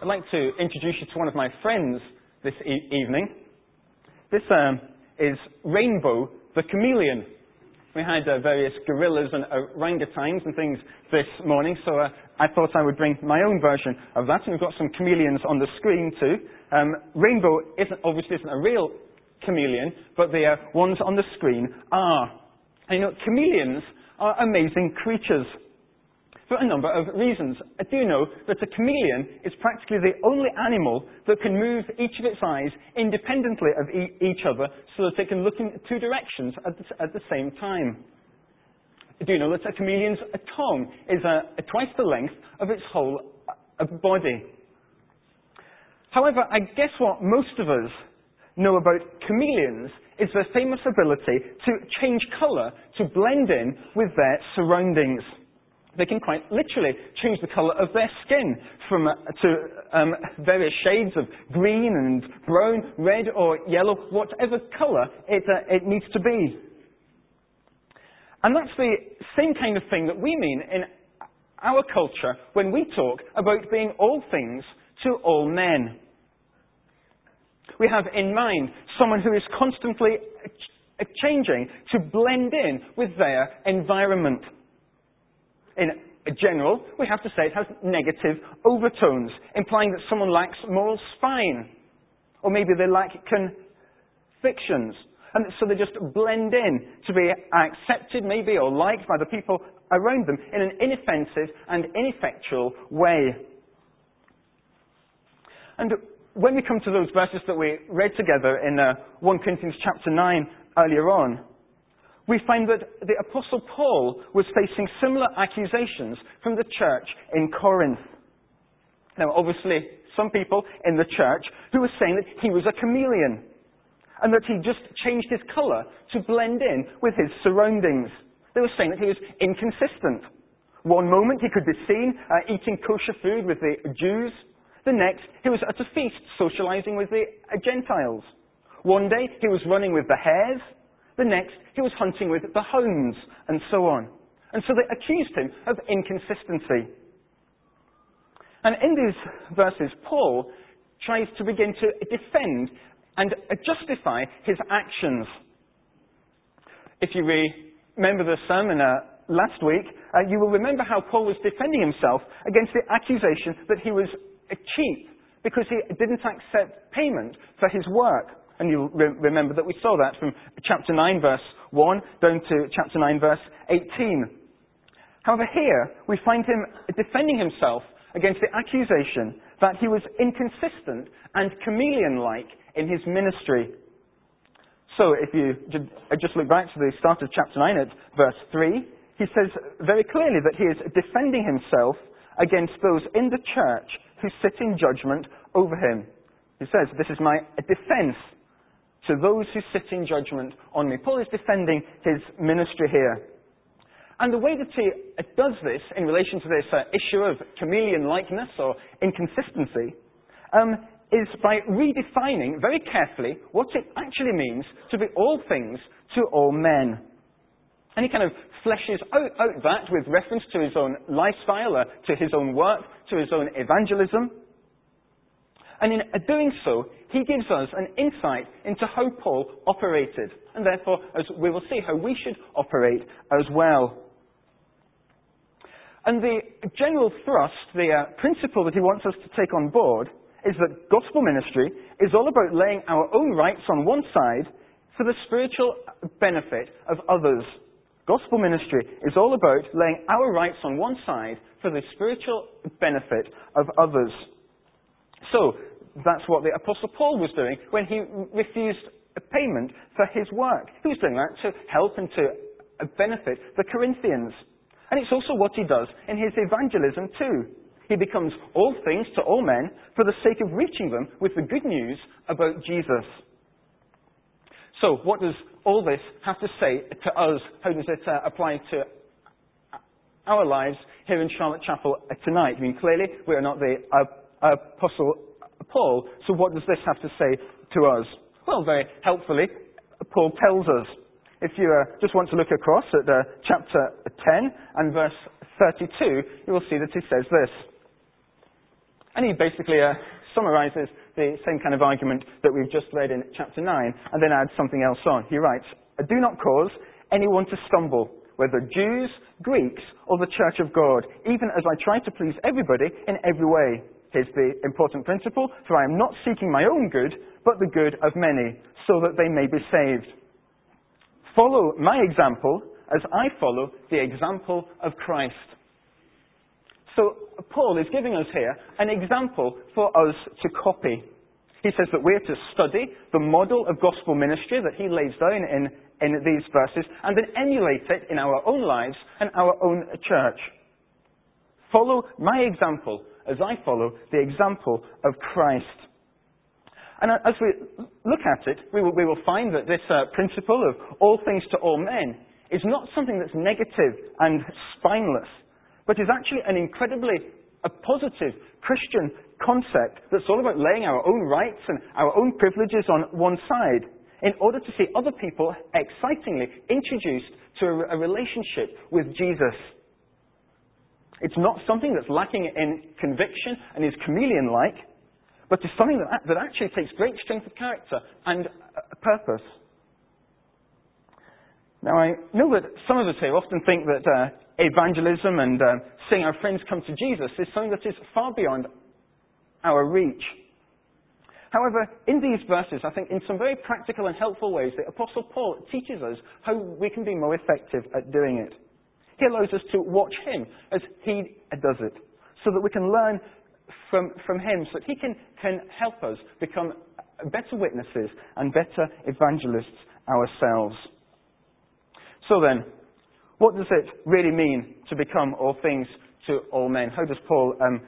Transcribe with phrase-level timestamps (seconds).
[0.00, 2.00] I'd like to introduce you to one of my friends
[2.44, 3.34] this e- evening.
[4.30, 4.80] This um,
[5.18, 7.26] is Rainbow the Chameleon.
[7.96, 9.44] We had uh, various gorillas and
[9.76, 10.78] orangutans and things
[11.10, 14.42] this morning, so uh, I thought I would bring my own version of that.
[14.44, 16.36] And we've got some chameleons on the screen too.
[16.70, 18.92] Um, Rainbow isn't, obviously isn't a real
[19.44, 22.40] chameleon, but the uh, ones on the screen are.
[22.88, 23.82] And you know, chameleons
[24.20, 25.46] are amazing creatures
[26.48, 27.56] for a number of reasons.
[27.78, 32.18] I do know that a chameleon is practically the only animal that can move each
[32.18, 34.66] of its eyes independently of e- each other
[34.96, 38.02] so that it can look in two directions at the, at the same time.
[39.20, 40.18] I do know that a chameleon's
[40.56, 43.20] tongue is a, a twice the length of its whole
[43.78, 44.44] uh, body.
[46.10, 47.90] However, I guess what most of us
[48.56, 54.40] know about chameleons is their famous ability to change colour to blend in with their
[54.56, 55.22] surroundings
[55.98, 58.56] they can quite literally change the colour of their skin
[58.88, 59.56] from, uh, to
[59.92, 60.14] um,
[60.46, 66.06] various shades of green and brown, red or yellow, whatever colour it, uh, it needs
[66.12, 66.58] to be.
[68.44, 68.94] And that's the
[69.36, 70.82] same kind of thing that we mean in
[71.62, 74.62] our culture when we talk about being all things
[75.02, 75.98] to all men.
[77.80, 80.18] We have in mind someone who is constantly
[81.22, 84.42] changing to blend in with their environment
[85.78, 85.90] in
[86.40, 91.70] general, we have to say it has negative overtones, implying that someone lacks moral spine.
[92.42, 94.94] Or maybe they lack convictions.
[95.34, 99.58] And so they just blend in to be accepted, maybe, or liked by the people
[99.90, 103.34] around them in an inoffensive and ineffectual way.
[105.78, 105.92] And
[106.34, 110.10] when we come to those verses that we read together in uh, 1 Corinthians chapter
[110.10, 111.40] 9 earlier on,
[112.28, 117.98] we find that the Apostle Paul was facing similar accusations from the church in Corinth.
[119.18, 123.42] Now, obviously, some people in the church who were saying that he was a chameleon
[124.22, 128.10] and that he just changed his colour to blend in with his surroundings.
[128.54, 130.22] They were saying that he was inconsistent.
[130.82, 134.32] One moment he could be seen uh, eating kosher food with the Jews.
[134.84, 138.24] The next, he was at a feast socializing with the uh, Gentiles.
[138.82, 140.60] One day he was running with the hares.
[141.18, 143.16] The next, he was hunting with the hounds,
[143.48, 144.08] and so on.
[144.52, 146.88] And so they accused him of inconsistency.
[148.64, 150.50] And in these verses, Paul
[151.04, 152.70] tries to begin to defend
[153.16, 153.34] and
[153.66, 155.26] justify his actions.
[157.00, 157.24] If you
[157.96, 158.94] remember the sermon uh,
[159.28, 163.78] last week, uh, you will remember how Paul was defending himself against the accusation that
[163.82, 164.08] he was
[164.50, 165.08] cheap
[165.42, 168.38] because he didn't accept payment for his work.
[168.58, 170.32] And you'll re- remember that we saw that from
[170.64, 173.38] chapter 9, verse 1, down to chapter 9, verse
[173.68, 174.28] 18.
[175.22, 177.82] However, here we find him defending himself
[178.14, 183.70] against the accusation that he was inconsistent and chameleon like in his ministry.
[184.96, 188.34] So, if you uh, just look back to the start of chapter 9 at verse
[188.50, 188.88] 3,
[189.18, 191.96] he says very clearly that he is defending himself
[192.38, 193.90] against those in the church
[194.22, 196.06] who sit in judgment over him.
[196.58, 198.16] He says, This is my defense
[199.08, 200.96] to those who sit in judgment on me.
[200.96, 203.26] Paul is defending his ministry here.
[204.20, 204.90] And the way that he
[205.36, 209.94] does this in relation to this uh, issue of chameleon likeness or inconsistency
[210.52, 210.74] um,
[211.12, 215.78] is by redefining very carefully what it actually means to be all things
[216.14, 217.00] to all men.
[217.96, 218.32] And he kind of
[218.64, 222.82] fleshes out, out that with reference to his own lifestyle, uh, to his own work,
[223.10, 224.30] to his own evangelism.
[225.80, 230.98] And in doing so, he gives us an insight into how Paul operated, and therefore,
[231.18, 233.02] as we will see, how we should operate
[233.32, 233.96] as well.
[236.04, 236.40] And the
[236.78, 240.08] general thrust, the uh, principle that he wants us to take on board,
[240.46, 244.52] is that gospel ministry is all about laying our own rights on one side
[244.96, 245.76] for the spiritual
[246.20, 247.44] benefit of others.
[248.06, 252.48] Gospel ministry is all about laying our rights on one side for the spiritual
[252.80, 254.10] benefit of others.
[255.32, 255.54] So,
[255.96, 258.02] that's what the Apostle Paul was doing when he
[258.34, 258.78] refused
[259.32, 260.68] payment for his work.
[260.82, 264.32] He was doing that to help and to benefit the Corinthians.
[264.90, 267.46] And it's also what he does in his evangelism too.
[267.88, 271.42] He becomes all things to all men for the sake of reaching them with the
[271.42, 271.98] good news
[272.28, 273.04] about Jesus.
[274.80, 277.40] So, what does all this have to say to us?
[277.62, 278.84] How does it uh, apply to
[280.26, 280.76] our lives
[281.06, 282.56] here in Charlotte Chapel tonight?
[282.58, 285.14] I mean, clearly, we are not the uh, Apostle
[285.64, 286.08] Paul.
[286.26, 287.36] So what does this have to say
[287.74, 288.06] to us?
[288.46, 289.46] Well, very helpfully,
[290.12, 290.86] Paul tells us.
[291.40, 295.12] If you uh, just want to look across at uh, chapter 10 and verse
[295.60, 297.50] 32, you will see that he says this.
[299.14, 299.94] And he basically uh,
[300.34, 304.30] summarizes the same kind of argument that we've just read in chapter 9 and then
[304.32, 305.26] adds something else on.
[305.30, 305.64] He writes,
[306.08, 306.70] Do not cause
[307.12, 309.10] anyone to stumble, whether Jews,
[309.42, 313.46] Greeks, or the church of God, even as I try to please everybody in every
[313.46, 313.82] way.
[314.12, 317.14] Here's the important principle, for I am not seeking my own good,
[317.44, 320.06] but the good of many, so that they may be saved.
[321.36, 322.62] Follow my example
[322.94, 325.34] as I follow the example of Christ.
[326.96, 327.14] So
[327.50, 331.04] Paul is giving us here an example for us to copy.
[331.62, 335.44] He says that we're to study the model of gospel ministry that he lays down
[335.44, 335.68] in,
[336.00, 340.40] in these verses and then emulate it in our own lives and our own church.
[341.70, 345.64] Follow my example as I follow the example of Christ.
[347.00, 347.54] And as we
[348.04, 351.42] look at it, we will, we will find that this uh, principle of all things
[351.52, 352.16] to all men
[352.50, 354.42] is not something that's negative and
[354.78, 355.28] spineless
[355.88, 357.16] but is actually an incredibly
[357.64, 359.10] a positive Christian
[359.42, 363.88] concept that's all about laying our own rights and our own privileges on one side
[364.22, 369.56] in order to see other people excitingly introduced to a, a relationship with Jesus.
[371.20, 374.76] It's not something that's lacking in conviction and is chameleon like,
[375.50, 378.48] but it's something that, that actually takes great strength of character and
[379.02, 379.44] purpose.
[381.82, 385.66] Now, I know that some of us here often think that uh, evangelism and uh,
[386.10, 388.66] seeing our friends come to Jesus is something that is far beyond
[389.64, 390.22] our reach.
[391.50, 395.22] However, in these verses, I think in some very practical and helpful ways, the Apostle
[395.22, 398.52] Paul teaches us how we can be more effective at doing it.
[399.18, 401.94] He allows us to watch him as he does it,
[402.44, 403.20] so that we can learn
[403.90, 406.72] from, from him, so that he can, can help us become
[407.26, 409.66] better witnesses and better evangelists
[410.08, 410.76] ourselves.
[412.28, 412.64] So then,
[413.38, 415.86] what does it really mean to become all things
[416.26, 416.90] to all men?
[416.90, 417.80] How does Paul um,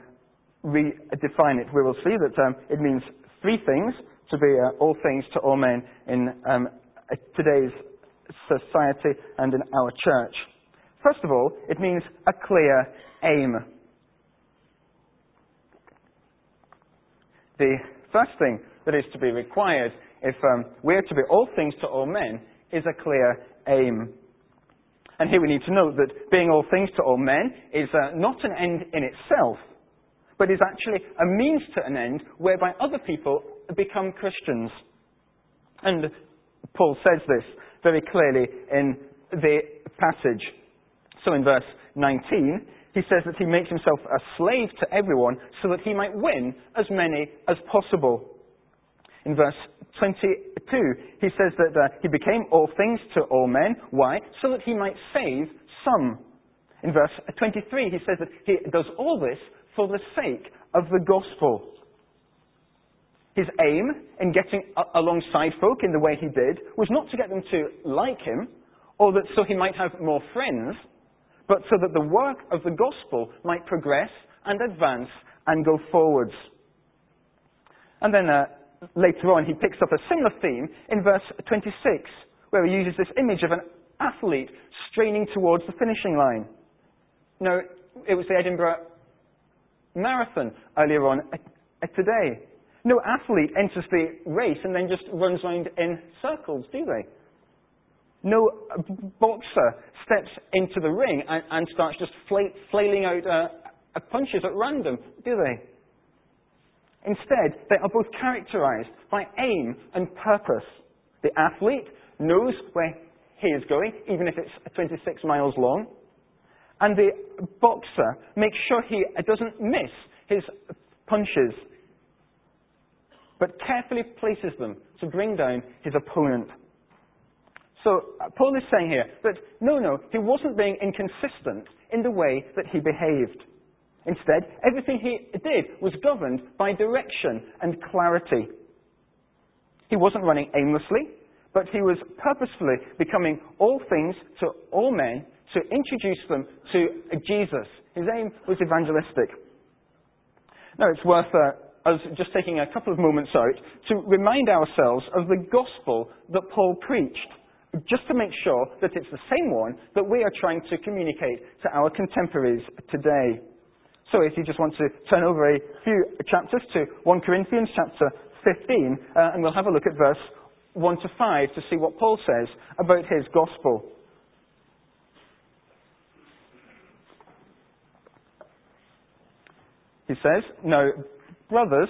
[0.65, 1.67] redefine it?
[1.73, 3.01] We will see that um, it means
[3.41, 3.93] three things
[4.31, 6.67] to be uh, all things to all men in um,
[7.35, 7.71] today's
[8.47, 10.35] society and in our church.
[11.03, 12.87] First of all, it means a clear
[13.23, 13.55] aim.
[17.57, 17.77] The
[18.11, 21.87] first thing that is to be required if um, we're to be all things to
[21.87, 24.13] all men is a clear aim.
[25.19, 28.15] And here we need to note that being all things to all men is uh,
[28.15, 29.57] not an end in itself,
[30.37, 33.43] but is actually a means to an end whereby other people
[33.75, 34.71] become Christians.
[35.83, 36.05] And
[36.75, 37.43] Paul says this
[37.83, 38.97] very clearly in
[39.31, 39.59] the
[39.99, 40.41] passage.
[41.25, 41.63] So in verse
[41.95, 46.13] 19, he says that he makes himself a slave to everyone so that he might
[46.13, 48.27] win as many as possible.
[49.25, 49.55] In verse
[49.99, 53.75] 22, he says that uh, he became all things to all men.
[53.91, 54.19] Why?
[54.41, 55.47] So that he might save
[55.85, 56.19] some.
[56.83, 59.37] In verse 23, he says that he does all this
[59.75, 61.71] for the sake of the gospel.
[63.35, 64.63] His aim in getting
[64.95, 68.49] alongside folk in the way he did was not to get them to like him,
[68.97, 70.75] or that so he might have more friends,
[71.51, 74.09] but so that the work of the gospel might progress
[74.45, 75.09] and advance
[75.47, 76.31] and go forwards.
[77.99, 78.45] And then uh,
[78.95, 82.09] later on, he picks up a similar theme in verse 26,
[82.51, 83.59] where he uses this image of an
[83.99, 84.49] athlete
[84.89, 86.45] straining towards the finishing line.
[87.41, 87.59] No,
[88.07, 88.85] it was the Edinburgh
[89.93, 91.19] Marathon earlier on
[91.97, 92.47] today.
[92.85, 97.05] No athlete enters the race and then just runs around in circles, do they?
[98.23, 98.49] No
[99.19, 99.75] boxer
[100.05, 105.35] steps into the ring and, and starts just flailing out uh, punches at random, do
[105.35, 105.63] they?
[107.05, 110.67] Instead, they are both characterized by aim and purpose.
[111.23, 111.87] The athlete
[112.19, 112.95] knows where
[113.39, 115.87] he is going, even if it's 26 miles long.
[116.79, 117.09] And the
[117.59, 119.89] boxer makes sure he doesn't miss
[120.27, 120.43] his
[121.07, 121.53] punches,
[123.39, 126.47] but carefully places them to bring down his opponent.
[127.83, 132.11] So uh, Paul is saying here that no, no, he wasn't being inconsistent in the
[132.11, 133.43] way that he behaved.
[134.05, 138.47] Instead, everything he did was governed by direction and clarity.
[139.89, 141.09] He wasn't running aimlessly,
[141.53, 146.87] but he was purposefully becoming all things to all men to introduce them to
[147.27, 147.67] Jesus.
[147.93, 149.35] His aim was evangelistic.
[150.79, 153.55] Now, it's worth uh, us just taking a couple of moments out
[153.89, 157.17] to remind ourselves of the gospel that Paul preached,
[157.89, 161.39] just to make sure that it's the same one that we are trying to communicate
[161.63, 163.39] to our contemporaries today.
[164.11, 168.11] So if you just want to turn over a few chapters to 1 Corinthians chapter
[168.43, 170.17] 15, uh, and we'll have a look at verse
[170.73, 172.47] 1 to 5 to see what Paul says
[172.79, 173.83] about his gospel.
[180.07, 180.91] He He says, No,
[181.49, 181.89] brothers,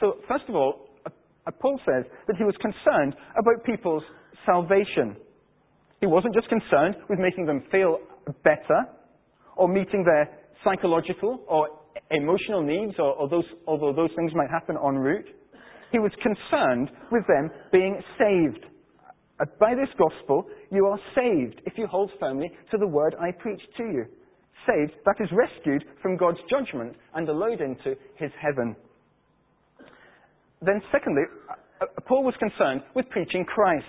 [0.00, 1.10] So, first of all, uh,
[1.46, 4.02] uh, Paul says that he was concerned about people's
[4.46, 5.16] salvation.
[6.00, 7.98] He wasn't just concerned with making them feel
[8.42, 8.88] better
[9.56, 10.30] or meeting their
[10.64, 11.68] psychological or
[12.10, 15.26] emotional needs, or, or those, although those things might happen en route.
[15.92, 18.64] He was concerned with them being saved.
[19.38, 23.32] Uh, by this gospel, you are saved if you hold firmly to the word I
[23.32, 24.04] preach to you.
[24.66, 28.76] Saved, that is rescued from God's judgment and allowed into his heaven.
[30.62, 31.22] Then, secondly,
[32.06, 33.86] Paul was concerned with preaching Christ.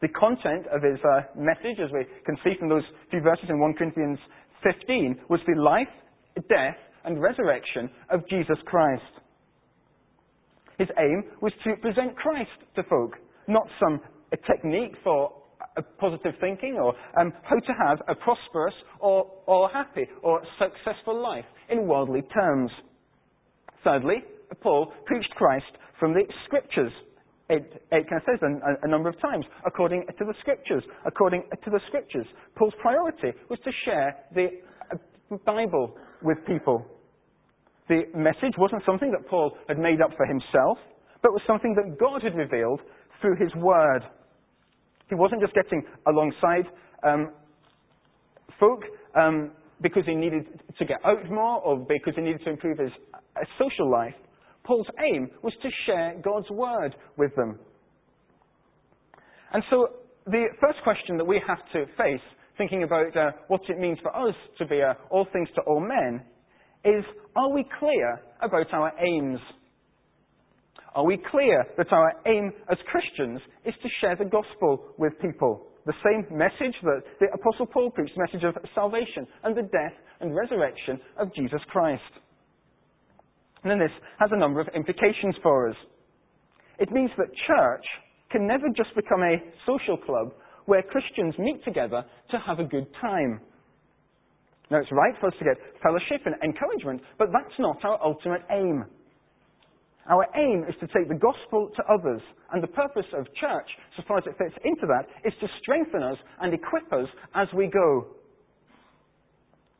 [0.00, 3.60] The content of his uh, message, as we can see from those few verses in
[3.60, 4.18] 1 Corinthians
[4.64, 5.86] 15, was the life,
[6.48, 9.02] death, and resurrection of Jesus Christ.
[10.78, 13.12] His aim was to present Christ to folk,
[13.46, 14.00] not some
[14.46, 15.32] technique for
[15.76, 21.20] a positive thinking or um, how to have a prosperous or, or happy or successful
[21.22, 22.70] life in worldly terms.
[23.84, 24.16] Thirdly,
[24.60, 26.92] Paul preached Christ from the scriptures.
[27.48, 31.42] It, it kind of says a, a number of times, according to the scriptures, according
[31.64, 32.26] to the scriptures.
[32.56, 34.48] Paul's priority was to share the
[34.92, 36.86] uh, Bible with people.
[37.88, 40.78] The message wasn't something that Paul had made up for himself,
[41.22, 42.80] but was something that God had revealed
[43.20, 44.02] through his word.
[45.08, 46.66] He wasn't just getting alongside
[47.02, 47.32] um,
[48.58, 48.80] folk
[49.14, 49.50] um,
[49.82, 50.46] because he needed
[50.78, 54.14] to get out more or because he needed to improve his uh, social life.
[54.64, 57.58] Paul's aim was to share God's word with them.
[59.52, 59.88] And so
[60.26, 62.20] the first question that we have to face,
[62.56, 65.80] thinking about uh, what it means for us to be uh, all things to all
[65.80, 66.22] men,
[66.84, 67.04] is
[67.36, 69.40] are we clear about our aims?
[70.94, 75.66] Are we clear that our aim as Christians is to share the gospel with people?
[75.86, 79.94] The same message that the Apostle Paul preached, the message of salvation and the death
[80.20, 82.02] and resurrection of Jesus Christ.
[83.62, 85.76] And then this has a number of implications for us.
[86.78, 87.84] It means that church
[88.30, 90.32] can never just become a social club
[90.66, 93.40] where Christians meet together to have a good time.
[94.70, 98.42] Now, it's right for us to get fellowship and encouragement, but that's not our ultimate
[98.50, 98.84] aim.
[100.10, 104.02] Our aim is to take the gospel to others, and the purpose of church, so
[104.08, 107.68] far as it fits into that, is to strengthen us and equip us as we
[107.68, 108.06] go.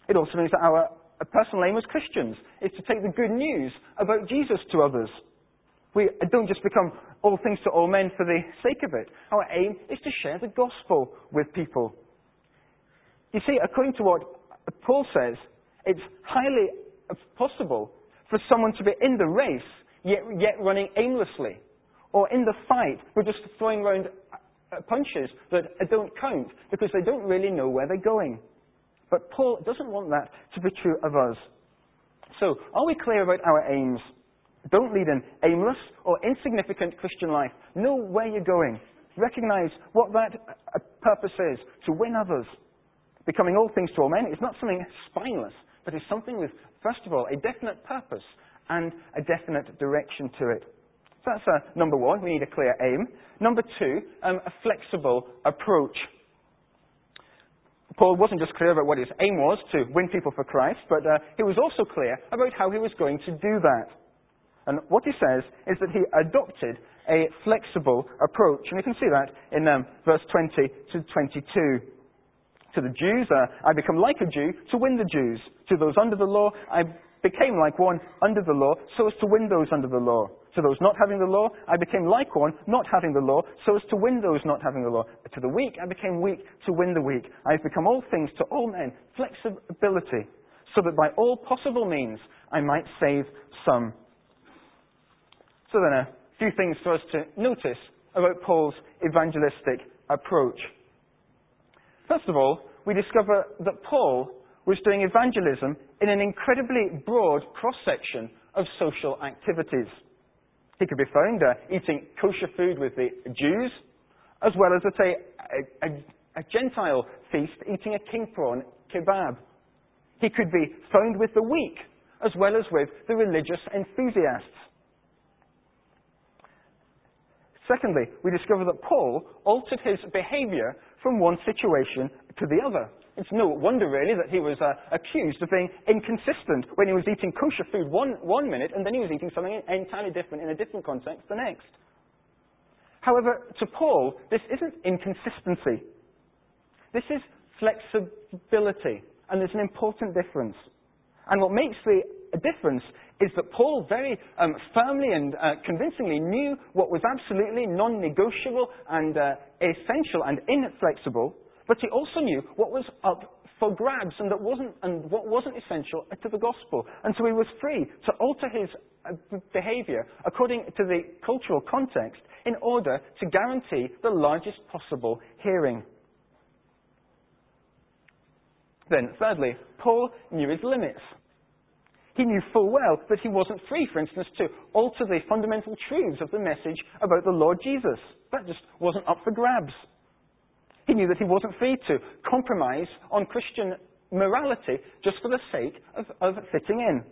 [0.09, 0.91] It also means that our
[1.25, 5.09] personal aim as Christians is to take the good news about Jesus to others.
[5.95, 9.09] We don't just become all things to all men for the sake of it.
[9.31, 11.95] Our aim is to share the gospel with people.
[13.33, 14.23] You see, according to what
[14.83, 15.37] Paul says,
[15.87, 16.69] it's highly
[17.37, 17.91] possible
[18.31, 19.61] for someone to be in the race
[20.05, 21.59] yet, yet running aimlessly.
[22.13, 24.09] Or in the fight, we're just throwing around
[24.89, 28.39] punches that don't count because they don't really know where they're going.
[29.13, 31.37] But Paul doesn't want that to be true of us.
[32.41, 34.01] So, are we clear about our aims?
[34.71, 37.51] Don't lead an aimless or insignificant Christian life.
[37.75, 38.81] Know where you're going.
[39.19, 42.47] Recognize what that uh, purpose is to win others.
[43.27, 45.53] Becoming all things to all men is not something spineless,
[45.85, 46.51] but is something with,
[46.83, 48.25] first of all, a definite purpose
[48.71, 50.65] and a definite direction to it.
[51.23, 52.23] So that's uh, number one.
[52.23, 53.07] We need a clear aim.
[53.41, 55.97] Number two, um, a flexible approach.
[57.97, 61.07] Paul wasn't just clear about what his aim was to win people for Christ, but
[61.07, 63.87] uh, he was also clear about how he was going to do that.
[64.67, 68.63] And what he says is that he adopted a flexible approach.
[68.71, 70.55] And you can see that in um, verse 20
[70.93, 71.81] to 22.
[72.75, 75.41] To the Jews, uh, I become like a Jew to win the Jews.
[75.69, 76.83] To those under the law, I
[77.23, 80.29] became like one under the law so as to win those under the law.
[80.55, 83.77] To those not having the law, I became like one not having the law so
[83.77, 85.05] as to win those not having the law.
[85.35, 87.25] To the weak, I became weak to win the weak.
[87.47, 90.29] I have become all things to all men, flexibility,
[90.75, 92.19] so that by all possible means
[92.53, 93.25] I might save
[93.65, 93.95] some.
[95.73, 97.79] So then a few things for us to notice
[98.15, 98.75] about Paul's
[99.07, 100.61] evangelistic approach.
[102.09, 104.31] First of all, we discover that Paul
[104.67, 109.87] was doing evangelism in an incredibly broad cross section of social activities.
[110.83, 113.09] He could be found uh, eating kosher food with the
[113.39, 113.71] Jews,
[114.45, 119.37] as well as at a, a, a, Gentile feast eating a king prawn kebab.
[120.21, 121.77] He could be found with the weak,
[122.27, 124.59] as well as with the religious enthusiasts.
[127.69, 132.11] Secondly, we discover that Paul altered his behavior from one situation
[132.41, 132.91] to the other.
[133.17, 137.05] It's no wonder, really, that he was uh, accused of being inconsistent when he was
[137.11, 140.51] eating kosher food one, one minute and then he was eating something entirely different in
[140.51, 141.67] a different context the next.
[143.01, 145.85] However, to Paul, this isn't inconsistency.
[146.95, 147.21] This is
[147.59, 150.55] flexibility, and there's an important difference.
[151.29, 152.03] And what makes the
[152.41, 152.83] difference
[153.21, 158.69] is that Paul very um, firmly and uh, convincingly knew what was absolutely non negotiable
[158.89, 161.35] and uh, essential and inflexible,
[161.69, 165.55] but he also knew what was up for grabs and, that wasn't, and what wasn't
[165.57, 166.85] essential to the gospel.
[167.05, 168.69] And so he was free to alter his
[169.05, 175.85] uh, behavior according to the cultural context in order to guarantee the largest possible hearing.
[178.91, 181.01] Then, thirdly, Paul knew his limits.
[182.17, 186.21] He knew full well that he wasn't free, for instance, to alter the fundamental truths
[186.21, 187.99] of the message about the Lord Jesus.
[188.33, 189.73] That just wasn't up for grabs.
[190.93, 191.97] He knew that he wasn't free to
[192.29, 193.73] compromise on Christian
[194.13, 197.03] morality just for the sake of, of fitting in.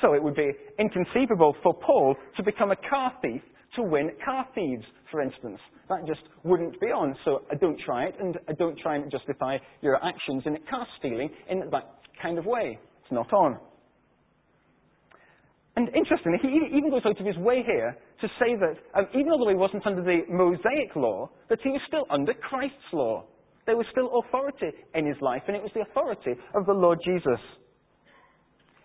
[0.00, 3.42] So it would be inconceivable for Paul to become a car thief
[3.76, 5.60] to win car thieves, for instance.
[5.88, 7.14] That just wouldn't be on.
[7.24, 10.84] So uh, don't try it, and uh, don't try and justify your actions in car
[10.98, 12.76] stealing in that kind of way.
[13.04, 13.56] It's not on.
[15.80, 19.32] And interestingly, he even goes out of his way here to say that um, even
[19.32, 23.24] although he wasn't under the Mosaic law, that he was still under Christ's law.
[23.64, 26.98] There was still authority in his life, and it was the authority of the Lord
[27.02, 27.40] Jesus.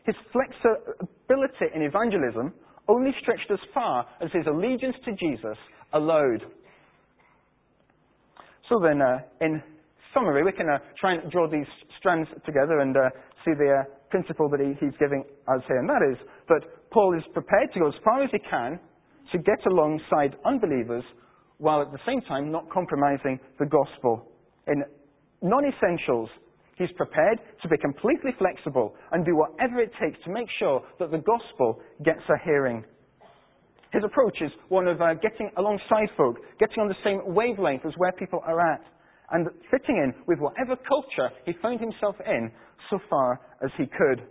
[0.05, 2.53] His flexibility in evangelism
[2.87, 5.57] only stretched as far as his allegiance to Jesus
[5.91, 6.43] allowed.
[8.69, 9.61] So then, uh, in
[10.13, 11.67] summary, we can uh, try and draw these
[11.99, 13.09] strands together and uh,
[13.43, 13.83] see the
[14.15, 16.15] principle that he, he's giving us here, and that is
[16.47, 18.79] that Paul is prepared to go as far as he can
[19.33, 21.03] to get alongside unbelievers
[21.57, 24.31] while at the same time not compromising the gospel.
[24.67, 24.83] In
[25.41, 26.29] non essentials,
[26.77, 31.11] he's prepared to be completely flexible and do whatever it takes to make sure that
[31.11, 32.85] the gospel gets a hearing.
[33.91, 37.93] His approach is one of uh, getting alongside folk, getting on the same wavelength as
[37.97, 38.81] where people are at,
[39.31, 42.51] and fitting in with whatever culture he found himself in
[42.89, 44.21] so far as he could.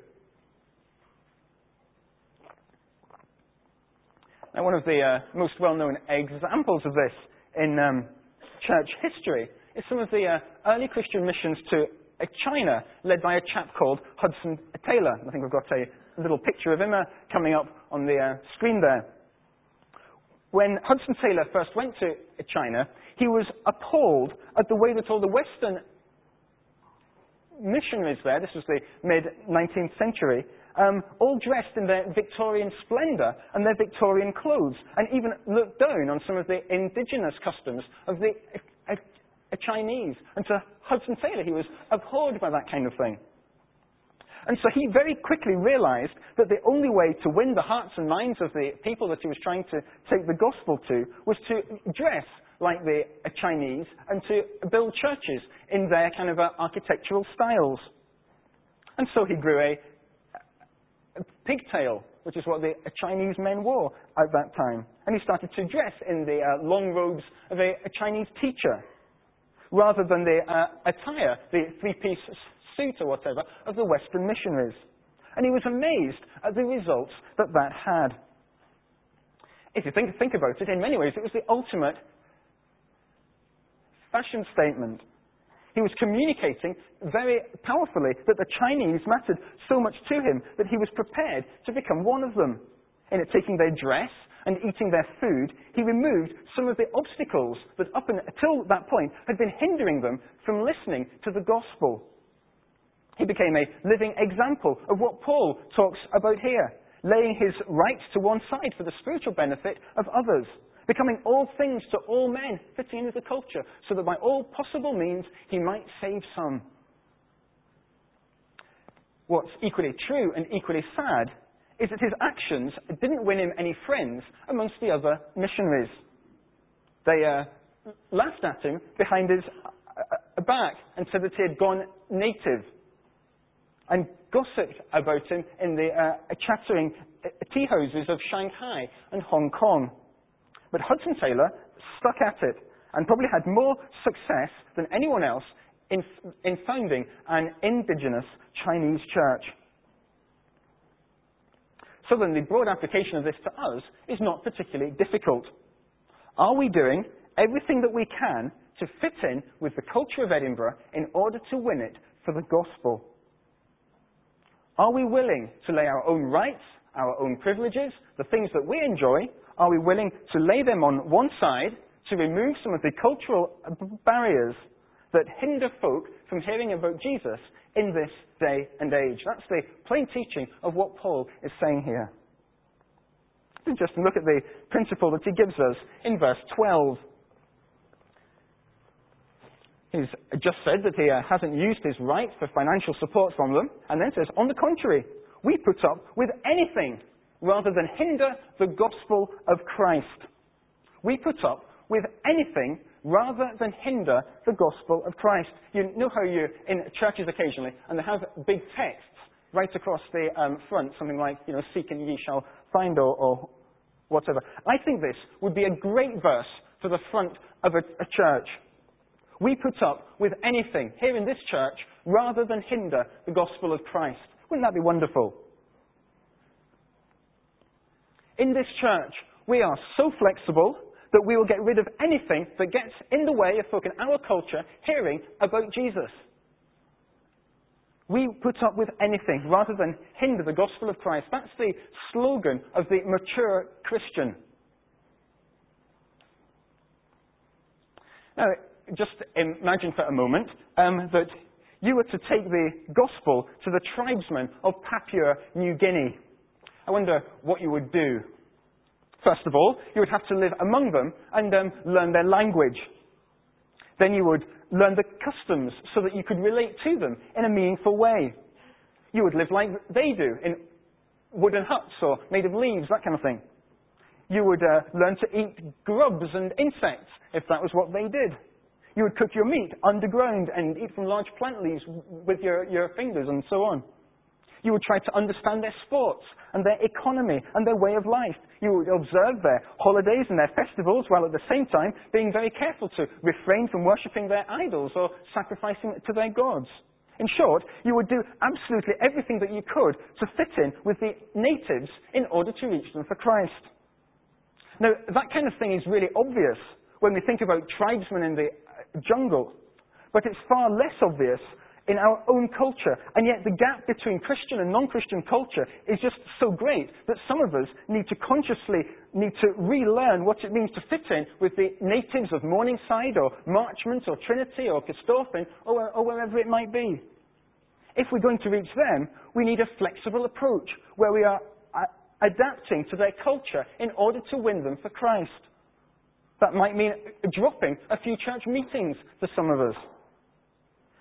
[4.54, 7.12] Now, one of the uh, most well-known examples of this
[7.56, 8.06] in um,
[8.66, 11.84] church history is some of the uh, early Christian missions to
[12.20, 15.14] uh, China, led by a chap called Hudson Taylor.
[15.26, 15.86] I think we've got a
[16.22, 17.02] little picture of him uh,
[17.32, 19.06] coming up on the uh, screen there.
[20.52, 22.12] When Hudson Taylor first went to
[22.52, 25.80] China, he was appalled at the way that all the Western
[27.60, 30.44] missionaries there, this was the mid 19th century,
[30.76, 36.10] um, all dressed in their Victorian splendour and their Victorian clothes, and even looked down
[36.10, 38.32] on some of the indigenous customs of the
[38.88, 40.16] uh, uh, Chinese.
[40.36, 43.18] And to Hudson Taylor, he was abhorred by that kind of thing.
[44.46, 48.08] And so he very quickly realized that the only way to win the hearts and
[48.08, 49.80] minds of the people that he was trying to
[50.10, 52.24] take the gospel to was to dress
[52.60, 53.02] like the
[53.40, 57.78] Chinese and to build churches in their kind of uh, architectural styles.
[58.98, 59.78] And so he grew a
[61.44, 64.86] pigtail, which is what the Chinese men wore at that time.
[65.06, 68.84] And he started to dress in the uh, long robes of a, a, Chinese teacher,
[69.70, 72.18] rather than the uh, attire, the three-piece
[72.76, 74.76] suit or whatever, of the Western missionaries.
[75.36, 78.18] And he was amazed at the results that that had.
[79.74, 81.96] If you think, think about it, in many ways, it was the ultimate
[84.12, 85.00] fashion statement
[85.74, 86.74] he was communicating
[87.10, 91.72] very powerfully that the Chinese mattered so much to him that he was prepared to
[91.72, 92.60] become one of them.
[93.10, 94.10] In it, taking their dress
[94.46, 99.12] and eating their food, he removed some of the obstacles that up until that point
[99.26, 102.06] had been hindering them from listening to the gospel.
[103.18, 106.72] He became a living example of what Paul talks about here,
[107.02, 110.46] laying his rights to one side for the spiritual benefit of others
[110.86, 114.92] becoming all things to all men, fitting into the culture, so that by all possible
[114.92, 116.62] means he might save some.
[119.26, 121.30] What's equally true and equally sad
[121.80, 125.88] is that his actions didn't win him any friends amongst the other missionaries.
[127.06, 127.44] They uh,
[128.12, 129.40] laughed at him behind his
[129.96, 132.64] uh, back and said that he had gone native
[133.90, 136.92] and gossiped about him in the uh, chattering
[137.24, 139.90] uh, tea houses of Shanghai and Hong Kong.
[140.72, 141.50] But Hudson Taylor
[141.98, 142.56] stuck at it
[142.94, 145.44] and probably had more success than anyone else
[145.90, 146.02] in,
[146.44, 148.24] in founding an indigenous
[148.64, 149.44] Chinese church.
[152.08, 155.44] So then the broad application of this to us is not particularly difficult.
[156.36, 157.04] Are we doing
[157.38, 161.56] everything that we can to fit in with the culture of Edinburgh in order to
[161.56, 163.04] win it for the gospel?
[164.76, 166.62] Are we willing to lay our own rights,
[166.96, 171.08] our own privileges, the things that we enjoy, are we willing to lay them on
[171.08, 171.76] one side
[172.10, 173.52] to remove some of the cultural
[174.04, 174.54] barriers
[175.12, 177.38] that hinder folk from hearing about Jesus
[177.76, 178.10] in this
[178.40, 179.20] day and age?
[179.24, 182.10] That's the plain teaching of what Paul is saying here.
[183.78, 186.98] Just look at the principle that he gives us in verse 12.
[189.94, 190.10] He's
[190.42, 194.00] just said that he uh, hasn't used his right for financial support from them, and
[194.00, 195.04] then says, on the contrary,
[195.44, 197.00] we put up with anything
[197.40, 200.06] rather than hinder the gospel of Christ.
[201.04, 205.50] We put up with anything rather than hinder the gospel of Christ.
[205.72, 209.06] You know how you're in churches occasionally, and they have big texts
[209.52, 213.14] right across the um, front, something like, you know, seek and ye shall find or,
[213.14, 213.48] or
[214.08, 214.42] whatever.
[214.66, 216.46] I think this would be a great verse
[216.82, 218.48] for the front of a, a church.
[219.40, 223.82] We put up with anything here in this church rather than hinder the gospel of
[223.84, 224.18] Christ.
[224.50, 225.34] Wouldn't that be wonderful?
[228.38, 229.12] In this church,
[229.46, 230.76] we are so flexible
[231.12, 233.92] that we will get rid of anything that gets in the way of folk in
[234.00, 236.10] our culture hearing about Jesus.
[238.08, 241.26] We put up with anything rather than hinder the gospel of Christ.
[241.30, 241.72] That's the
[242.12, 244.34] slogan of the mature Christian.
[248.36, 248.46] Now,
[248.96, 251.28] just imagine for a moment um, that
[251.80, 256.18] you were to take the gospel to the tribesmen of Papua New Guinea.
[256.86, 258.20] I wonder what you would do.
[259.22, 262.76] First of all, you would have to live among them and um, learn their language.
[263.98, 267.48] Then you would learn the customs so that you could relate to them in a
[267.48, 268.34] meaningful way.
[269.12, 270.56] You would live like they do in
[271.32, 273.40] wooden huts or made of leaves, that kind of thing.
[274.28, 278.36] You would uh, learn to eat grubs and insects if that was what they did.
[278.96, 282.90] You would cook your meat underground and eat from large plant leaves with your, your
[282.96, 283.82] fingers and so on.
[284.62, 288.36] You would try to understand their sports and their economy and their way of life.
[288.62, 292.50] You would observe their holidays and their festivals while at the same time being very
[292.50, 296.68] careful to refrain from worshipping their idols or sacrificing to their gods.
[297.20, 301.12] In short, you would do absolutely everything that you could to fit in with the
[301.34, 303.52] natives in order to reach them for Christ.
[304.80, 306.58] Now, that kind of thing is really obvious
[307.00, 308.48] when we think about tribesmen in the
[309.00, 309.52] jungle,
[310.12, 311.40] but it's far less obvious
[311.86, 312.96] in our own culture.
[313.14, 317.42] And yet the gap between Christian and non-Christian culture is just so great that some
[317.42, 321.54] of us need to consciously need to relearn what it means to fit in with
[321.56, 326.72] the natives of Morningside or Marchmont or Trinity or Corstorphine or, or wherever it might
[326.72, 327.00] be.
[327.96, 331.40] If we're going to reach them, we need a flexible approach where we are
[331.74, 331.84] uh,
[332.22, 335.30] adapting to their culture in order to win them for Christ.
[336.44, 336.92] That might mean
[337.32, 339.74] dropping a few church meetings for some of us.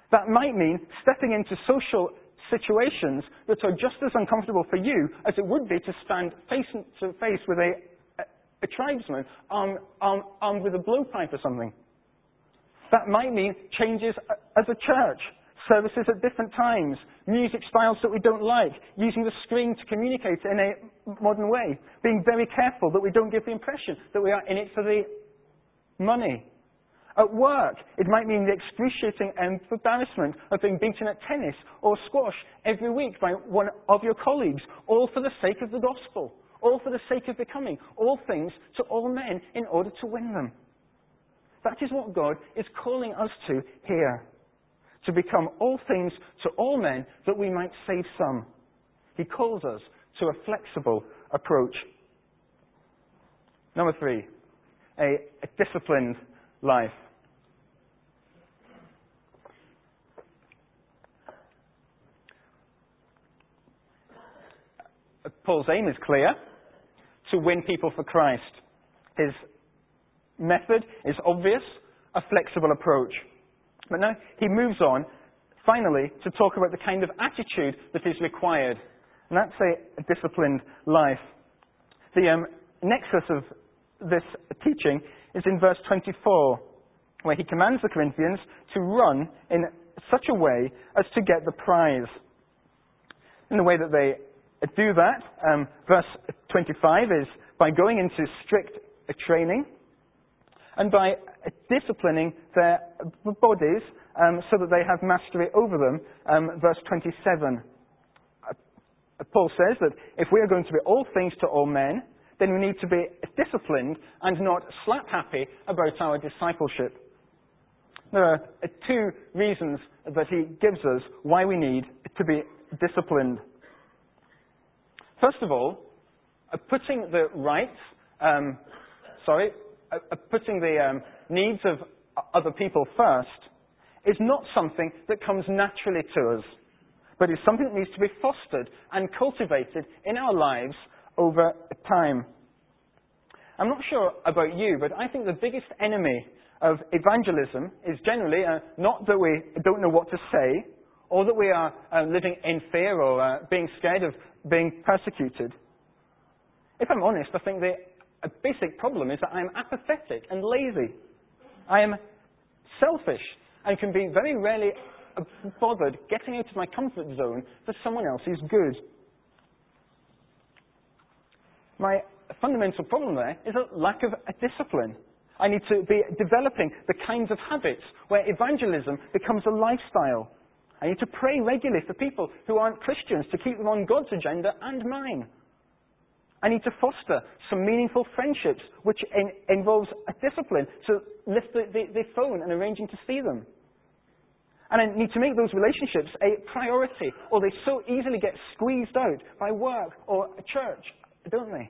[0.10, 2.12] That might mean stepping into social
[2.50, 6.66] situations that are just as uncomfortable for you as it would be to stand face
[7.02, 7.72] to face with a,
[8.20, 8.24] a,
[8.64, 11.74] a tribesman armed, armed, armed with a blowpipe or something.
[12.94, 14.16] That might mean changes
[14.56, 15.20] as a church,
[15.68, 16.96] services at different times,
[17.28, 21.78] music styles that we don't like, using the screen to communicate in a modern way,
[22.02, 24.84] being very careful that we don't give the impression that we are in it for
[24.84, 25.04] the
[26.00, 26.46] money.
[27.18, 31.96] At work, it might mean the excruciating and embarrassment of being beaten at tennis or
[32.08, 32.34] squash
[32.66, 36.80] every week by one of your colleagues, all for the sake of the gospel, all
[36.84, 40.52] for the sake of becoming all things to all men in order to win them.
[41.64, 44.24] That is what God is calling us to here.
[45.06, 46.12] To become all things
[46.44, 48.46] to all men that we might save some.
[49.18, 49.82] He calls us
[50.20, 51.76] to a flexible approach.
[53.76, 54.26] Number three,
[55.00, 56.16] a, a disciplined
[56.62, 56.92] life.
[65.46, 66.34] Paul's aim is clear
[67.32, 68.42] to win people for Christ.
[69.18, 69.32] His
[70.40, 71.62] method is obvious,
[72.16, 73.14] a flexible approach.
[73.90, 75.06] But now he moves on,
[75.66, 78.78] finally, to talk about the kind of attitude that is required.
[79.30, 81.20] And that's a, disciplined life.
[82.16, 82.46] The um,
[82.84, 83.44] nexus of
[84.10, 84.24] this
[84.64, 85.02] teaching
[85.36, 86.60] is in verse 24,
[87.24, 88.40] where he commands the Corinthians
[88.74, 89.66] to run in
[90.12, 92.08] such a way as to get the prize.
[93.52, 94.16] In the way that they
[94.76, 96.06] do that, um, verse
[96.52, 97.28] 25 is
[97.60, 98.78] by going into strict
[99.28, 99.66] training
[100.78, 101.14] and by
[101.70, 102.80] disciplining their
[103.24, 103.82] bodies
[104.22, 106.00] um, so that they have mastery over them.
[106.26, 107.62] Um, verse 27.
[109.32, 112.04] Paul says that if we are going to be all things to all men,
[112.40, 113.06] then we need to be
[113.38, 116.98] disciplined and not slap happy about our discipleship.
[118.12, 118.42] There are
[118.88, 119.80] two reasons
[120.14, 121.86] that he gives us why we need
[122.18, 122.44] to be
[122.80, 123.40] disciplined.
[125.20, 125.80] First of all,
[126.70, 127.78] putting the rights,
[128.22, 128.58] um,
[129.26, 129.52] sorry,
[130.30, 131.80] putting the um, needs of
[132.34, 133.30] other people first
[134.06, 136.44] is not something that comes naturally to us,
[137.20, 140.76] but is something that needs to be fostered and cultivated in our lives
[141.18, 141.54] over
[141.88, 142.26] time.
[143.60, 146.26] I'm not sure about you, but I think the biggest enemy
[146.62, 150.66] of evangelism is generally uh, not that we don't know what to say
[151.10, 154.14] or that we are uh, living in fear or uh, being scared of
[154.50, 155.54] being persecuted.
[156.80, 157.74] If I'm honest, I think the
[158.44, 160.94] basic problem is that I'm apathetic and lazy.
[161.70, 161.96] I am
[162.80, 163.22] selfish
[163.66, 164.72] and can be very rarely
[165.60, 168.76] bothered getting out of my comfort zone for someone else's good.
[171.80, 172.02] My
[172.42, 174.96] fundamental problem there is a lack of a discipline.
[175.40, 180.32] I need to be developing the kinds of habits where evangelism becomes a lifestyle.
[180.82, 184.10] I need to pray regularly for people who aren't Christians to keep them on God's
[184.12, 185.28] agenda and mine.
[186.44, 191.64] I need to foster some meaningful friendships, which in, involves a discipline to lift the,
[191.72, 193.46] the, the phone and arranging to see them.
[194.70, 198.98] And I need to make those relationships a priority, or they so easily get squeezed
[198.98, 200.84] out by work or a church,
[201.32, 201.70] don't they?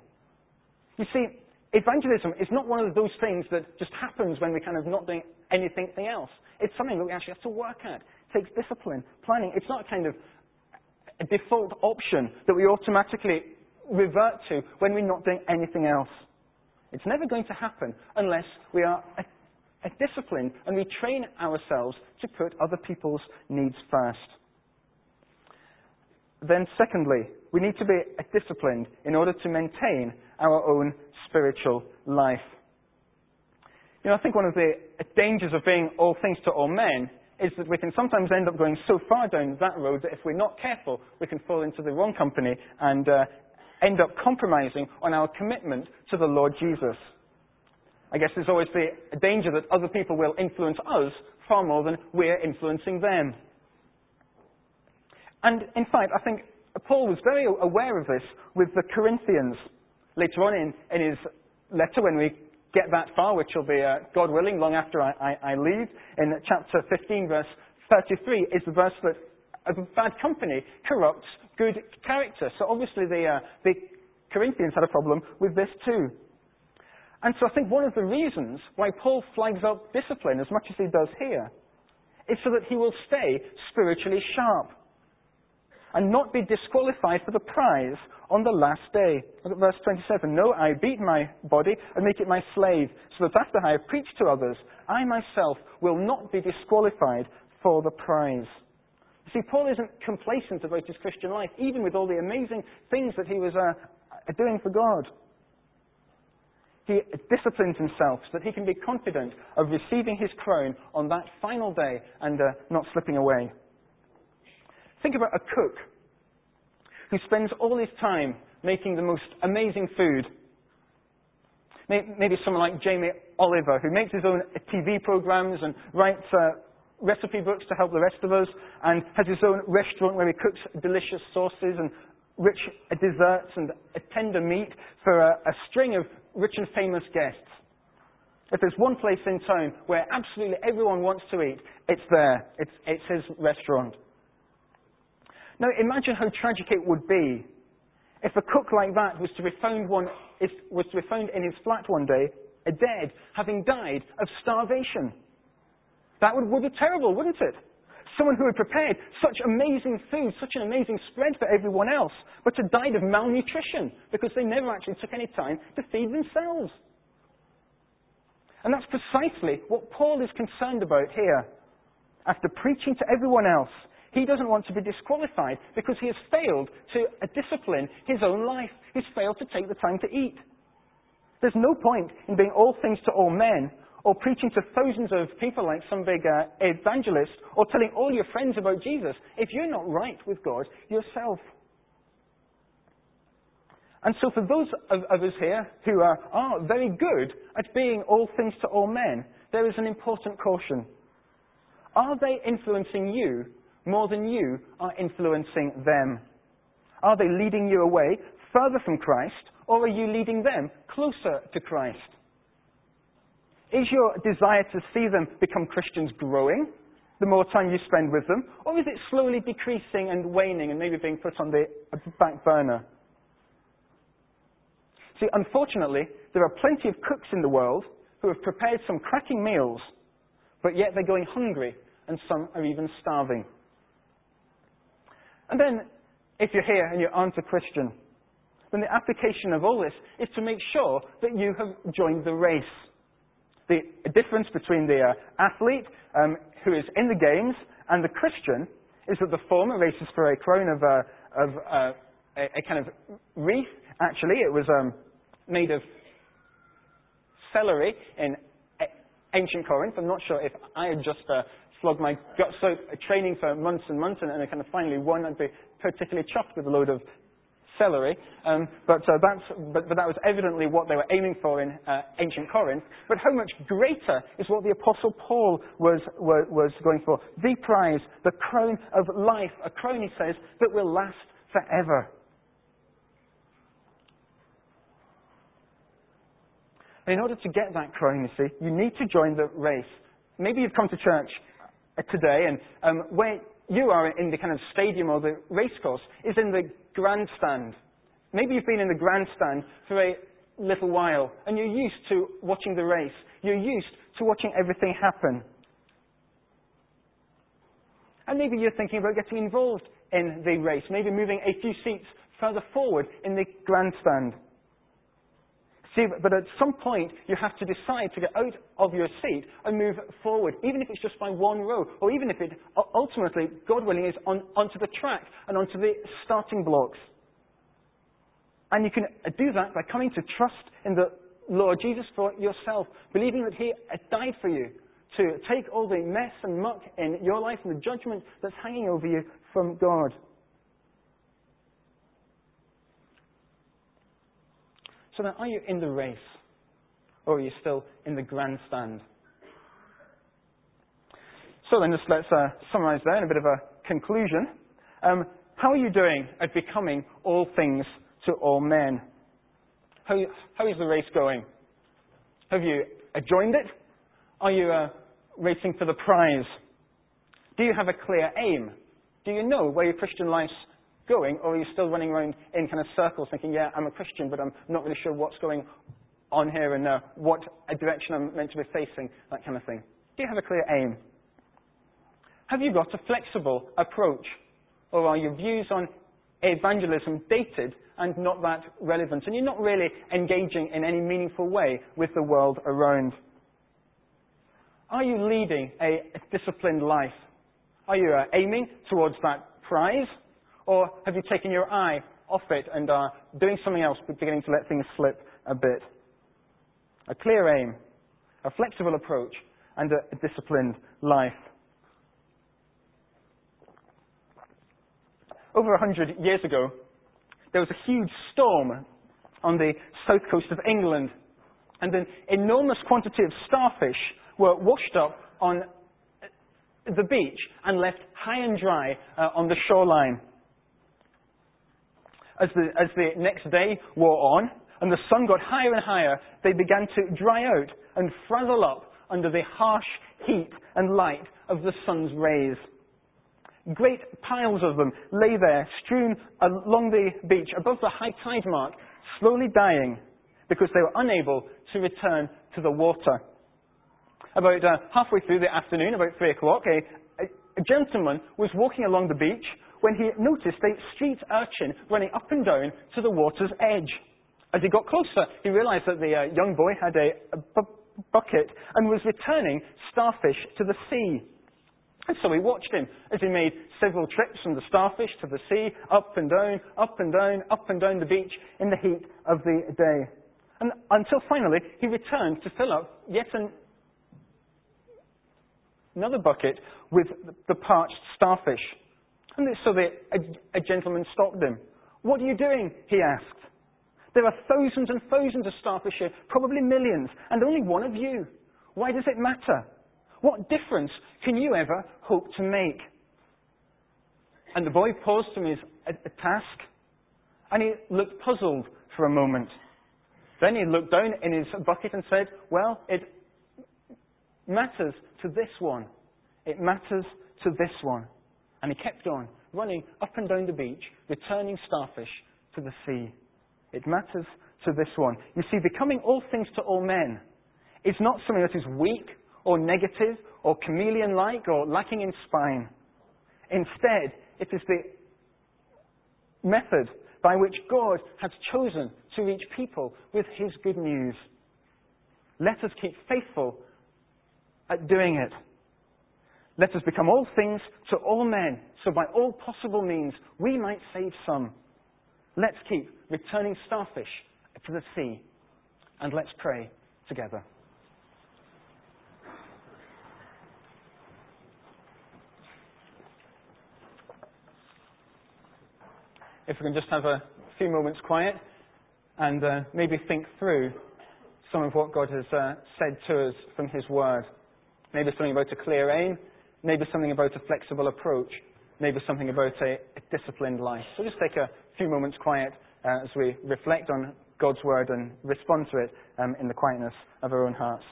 [0.97, 1.25] You see,
[1.73, 5.05] evangelism is not one of those things that just happens when we're kind of not
[5.07, 6.29] doing anything else.
[6.59, 8.01] It's something that we actually have to work at.
[8.01, 9.51] It takes discipline, planning.
[9.55, 10.15] It's not a kind of
[11.19, 13.41] a default option that we automatically
[13.91, 16.09] revert to when we're not doing anything else.
[16.91, 19.23] It's never going to happen unless we are a,
[19.87, 24.19] a disciplined and we train ourselves to put other people's needs first.
[26.47, 27.99] Then, secondly, we need to be
[28.37, 30.93] disciplined in order to maintain our own
[31.29, 32.39] spiritual life.
[34.03, 34.73] You know, I think one of the
[35.15, 38.57] dangers of being all things to all men is that we can sometimes end up
[38.57, 41.81] going so far down that road that if we're not careful, we can fall into
[41.81, 43.25] the wrong company and uh,
[43.81, 46.97] end up compromising on our commitment to the Lord Jesus.
[48.11, 51.11] I guess there's always the danger that other people will influence us
[51.47, 53.33] far more than we're influencing them.
[55.43, 56.41] And in fact, I think
[56.79, 58.23] Paul was very aware of this
[58.55, 59.55] with the Corinthians.
[60.15, 61.19] Later on in, in his
[61.71, 62.29] letter, when we
[62.73, 65.87] get that far, which will be, uh, God willing, long after I, I, I, leave,
[66.17, 67.45] in chapter 15, verse
[67.89, 69.15] 33, is the verse that
[69.67, 71.25] a bad company corrupts
[71.57, 72.51] good character.
[72.57, 73.73] So obviously the, uh, the
[74.31, 76.09] Corinthians had a problem with this too.
[77.21, 80.65] And so I think one of the reasons why Paul flags up discipline as much
[80.69, 81.51] as he does here
[82.27, 83.39] is so that he will stay
[83.71, 84.71] spiritually sharp
[85.93, 87.97] and not be disqualified for the prize
[88.29, 89.23] on the last day.
[89.43, 90.33] Look at verse 27.
[90.33, 93.87] No, I beat my body and make it my slave, so that after I have
[93.87, 97.27] preached to others, I myself will not be disqualified
[97.61, 98.47] for the prize.
[99.33, 103.27] See, Paul isn't complacent about his Christian life, even with all the amazing things that
[103.27, 103.73] he was uh,
[104.37, 105.07] doing for God.
[106.85, 111.23] He disciplines himself so that he can be confident of receiving his crown on that
[111.41, 113.51] final day and uh, not slipping away.
[115.03, 115.75] Think about a cook
[117.11, 120.25] who spends all his time making the most amazing food.
[121.89, 124.41] Maybe someone like Jamie Oliver, who makes his own
[124.73, 126.51] TV programs and writes uh,
[127.01, 128.47] recipe books to help the rest of us,
[128.83, 131.91] and has his own restaurant where he cooks delicious sauces and
[132.37, 132.57] rich
[133.01, 133.71] desserts and
[134.13, 134.69] tender meat
[135.03, 137.37] for a, a string of rich and famous guests.
[138.53, 142.47] If there's one place in town where absolutely everyone wants to eat, it's there.
[142.57, 143.95] It's, it's his restaurant.
[145.63, 147.45] Now, imagine how tragic it would be
[148.21, 150.07] if a cook like that was to be found, one,
[150.69, 152.27] was to be found in his flat one day,
[152.67, 155.13] a dead, having died of starvation.
[156.19, 157.55] That would, would be terrible, wouldn't it?
[158.17, 162.11] Someone who had prepared such amazing food, such an amazing spread for everyone else,
[162.43, 166.71] but had died of malnutrition because they never actually took any time to feed themselves.
[168.65, 171.47] And that's precisely what Paul is concerned about here.
[172.27, 173.71] After preaching to everyone else,
[174.13, 178.69] he doesn't want to be disqualified because he has failed to discipline his own life.
[178.93, 180.35] He's failed to take the time to eat.
[181.41, 183.71] There's no point in being all things to all men
[184.03, 188.25] or preaching to thousands of people like some big uh, evangelist or telling all your
[188.31, 191.39] friends about Jesus if you're not right with God yourself.
[194.03, 198.03] And so, for those of, of us here who are, are very good at being
[198.07, 199.23] all things to all men,
[199.53, 200.85] there is an important caution.
[201.95, 203.45] Are they influencing you
[203.85, 206.19] more than you are influencing them?
[207.01, 208.17] Are they leading you away
[208.51, 209.33] further from Christ,
[209.67, 211.97] or are you leading them closer to Christ?
[213.71, 216.67] Is your desire to see them become Christians growing
[217.19, 220.79] the more time you spend with them, or is it slowly decreasing and waning and
[220.79, 221.65] maybe being put on the
[222.19, 222.85] back burner?
[225.19, 227.85] See, unfortunately, there are plenty of cooks in the world
[228.21, 229.79] who have prepared some cracking meals,
[230.61, 231.75] but yet they're going hungry,
[232.07, 233.45] and some are even starving.
[235.49, 235.81] And then,
[236.39, 237.91] if you're here and you aren't a Christian,
[238.71, 242.33] then the application of all this is to make sure that you have joined the
[242.33, 242.63] race.
[243.69, 243.79] The
[244.13, 245.85] difference between the uh, athlete
[246.21, 247.55] um, who is in the games
[247.89, 248.67] and the Christian
[249.07, 251.91] is that the former races for a crown of, uh, of uh,
[252.37, 252.93] a, a, kind of
[253.35, 253.67] wreath.
[254.01, 254.93] Actually, it was um,
[255.47, 255.81] made of
[257.53, 258.35] celery in
[259.35, 259.95] ancient Corinth.
[259.97, 261.19] I'm not sure if I had just
[261.83, 264.97] flogged my guts out training for months and months and, and I kind of finally
[264.97, 265.47] won, I'd be
[265.81, 267.01] particularly chuffed with a load of
[267.77, 268.17] celery.
[268.45, 269.17] Um, but, uh,
[269.73, 272.83] but, but, that was evidently what they were aiming for in uh, ancient Corinth.
[273.09, 277.19] But how much greater is what the Apostle Paul was, was, was going for?
[277.41, 279.51] The prize, the crown of life.
[279.65, 281.17] A crown, he says, that will last
[281.51, 282.09] forever.
[287.07, 289.83] In order to get that crown, you see, you need to join the race.
[290.39, 291.29] Maybe you've come to church
[292.11, 296.35] today, and um, where you are in the kind of stadium or the racecourse is
[296.37, 297.73] in the grandstand.
[298.33, 300.15] Maybe you've been in the grandstand for a
[300.57, 303.11] little while, and you're used to watching the race.
[303.41, 305.43] You're used to watching everything happen.
[308.27, 312.05] And maybe you're thinking about getting involved in the race, maybe moving a few seats
[312.39, 314.33] further forward in the grandstand.
[315.95, 319.45] See, but at some point, you have to decide to get out of your seat
[319.63, 322.51] and move forward, even if it's just by one row, or even if it
[322.95, 325.93] ultimately, God willing, is on, onto the track and onto the
[326.25, 326.97] starting blocks.
[328.71, 331.11] And you can uh, do that by coming to trust in the
[331.47, 334.69] Lord Jesus for yourself, believing that He uh, died for you
[335.17, 338.89] to take all the mess and muck in your life and the judgment that's hanging
[338.89, 339.21] over you
[339.53, 340.11] from God.
[345.15, 346.17] So then, are you in the race?
[347.25, 349.01] Or are you still in the grandstand?
[351.69, 354.47] So then, just let's uh, summarize there in a bit of a conclusion.
[355.03, 357.85] Um, how are you doing at becoming all things
[358.25, 359.01] to all men?
[360.03, 360.15] How,
[360.55, 361.45] how is the race going?
[362.49, 362.83] Have you
[363.29, 363.67] joined it?
[364.41, 364.89] Are you uh,
[365.37, 366.45] racing for the prize?
[367.57, 368.71] Do you have a clear aim?
[369.25, 370.53] Do you know where your Christian life's
[371.07, 373.91] going, or are you still running around in kind of circles thinking, yeah, I'm a
[373.91, 375.65] Christian, but I'm not really sure what's going
[376.31, 377.41] on here and uh, what
[377.79, 379.83] direction I'm meant to be facing, that kind of thing?
[380.17, 380.97] Do you have a clear aim?
[382.47, 384.25] Have you got a flexible approach?
[384.91, 385.87] Or are your views on
[386.43, 389.23] evangelism dated and not that relevant?
[389.25, 393.13] And you're not really engaging in any meaningful way with the world around?
[394.89, 397.13] Are you leading a disciplined life?
[397.87, 400.07] Are you uh, aiming towards that prize?
[400.65, 404.43] Or have you taken your eye off it and are doing something else, but beginning
[404.43, 405.81] to let things slip a bit?
[407.07, 407.75] A clear aim,
[408.45, 409.33] a flexible approach,
[409.75, 411.33] and a, disciplined life.
[415.55, 416.71] Over a hundred years ago,
[417.51, 418.85] there was a huge storm
[419.43, 419.73] on the
[420.07, 421.09] south coast of England,
[421.81, 423.97] and an enormous quantity of starfish
[424.37, 425.63] were washed up on
[426.85, 430.19] the beach and left high and dry uh, on the shoreline
[432.41, 434.49] as the, as the next day wore on
[434.81, 438.91] and the sun got higher and higher, they began to dry out and frazzle up
[439.09, 439.85] under the harsh
[440.25, 442.57] heat and light of the sun's rays.
[443.73, 448.73] Great piles of them lay there, strewn along the beach above the high tide mark,
[449.19, 449.97] slowly dying
[450.49, 453.21] because they were unable to return to the water.
[454.35, 457.27] About uh, halfway through the afternoon, about three o'clock, a, a,
[457.57, 459.45] a gentleman was walking along the beach
[459.83, 463.91] when he noticed a street urchin running up and down to the water's edge.
[464.53, 468.01] As he got closer, he realized that the uh, young boy had a, a bu-
[468.13, 469.59] bucket and was returning
[469.91, 471.21] starfish to the sea.
[472.07, 475.39] And so he watched him as he made several trips from the starfish to the
[475.49, 478.31] sea, up and down, up and down, up and down the beach
[478.61, 480.09] in the heat of the day.
[480.61, 483.51] And until finally he returned to fill up yet an,
[485.95, 486.57] another bucket
[486.89, 487.07] with
[487.49, 488.61] the parched starfish.
[489.37, 491.57] And so the, a, a gentleman stopped him.
[492.01, 492.71] What are you doing?
[492.87, 493.39] he asked.
[494.13, 498.27] There are thousands and thousands of starfish here, probably millions, and only one of you.
[498.75, 499.65] Why does it matter?
[500.21, 500.91] What difference
[501.25, 502.79] can you ever hope to make?
[504.55, 505.57] And the boy paused from his
[505.87, 506.59] a, a task
[507.51, 508.65] And he looked puzzled
[508.95, 509.49] for a moment.
[510.41, 513.01] Then he looked down in his bucket and said, Well, it
[514.47, 515.85] matters to this one.
[516.45, 517.05] It matters
[517.43, 518.05] to this one.
[518.63, 522.09] And he kept on, running up and down the beach, returning starfish
[522.55, 523.13] to the sea.
[523.73, 524.25] It matters
[524.65, 525.17] to this one.
[525.35, 527.19] You see, becoming all things to all men
[527.83, 529.05] is not something that is weak
[529.43, 532.69] or negative or chameleon like or lacking in spine.
[533.51, 534.77] Instead, it is the
[536.47, 536.89] method
[537.21, 541.15] by which God has chosen to reach people with his good news.
[542.39, 543.57] Let us keep faithful
[544.69, 545.33] at doing it.
[546.57, 550.79] Let us become all things to all men, so by all possible means we might
[550.93, 551.51] save some.
[552.35, 554.07] Let's keep returning starfish
[554.65, 555.19] to the sea,
[555.99, 556.69] and let's pray
[557.09, 557.43] together.
[566.45, 567.23] If we can just have a
[567.57, 568.35] few moments quiet
[569.17, 570.73] and uh, maybe think through
[571.51, 574.25] some of what God has uh, said to us from His Word.
[574.93, 576.17] Maybe something about a clear aim,
[576.63, 578.31] maybe something about a flexible approach,
[578.79, 580.85] maybe something about a, a disciplined life.
[580.97, 582.53] So just take a few moments quiet
[582.85, 586.93] uh, as we reflect on God's Word and respond to it um, in the quietness
[587.21, 587.83] of our own hearts.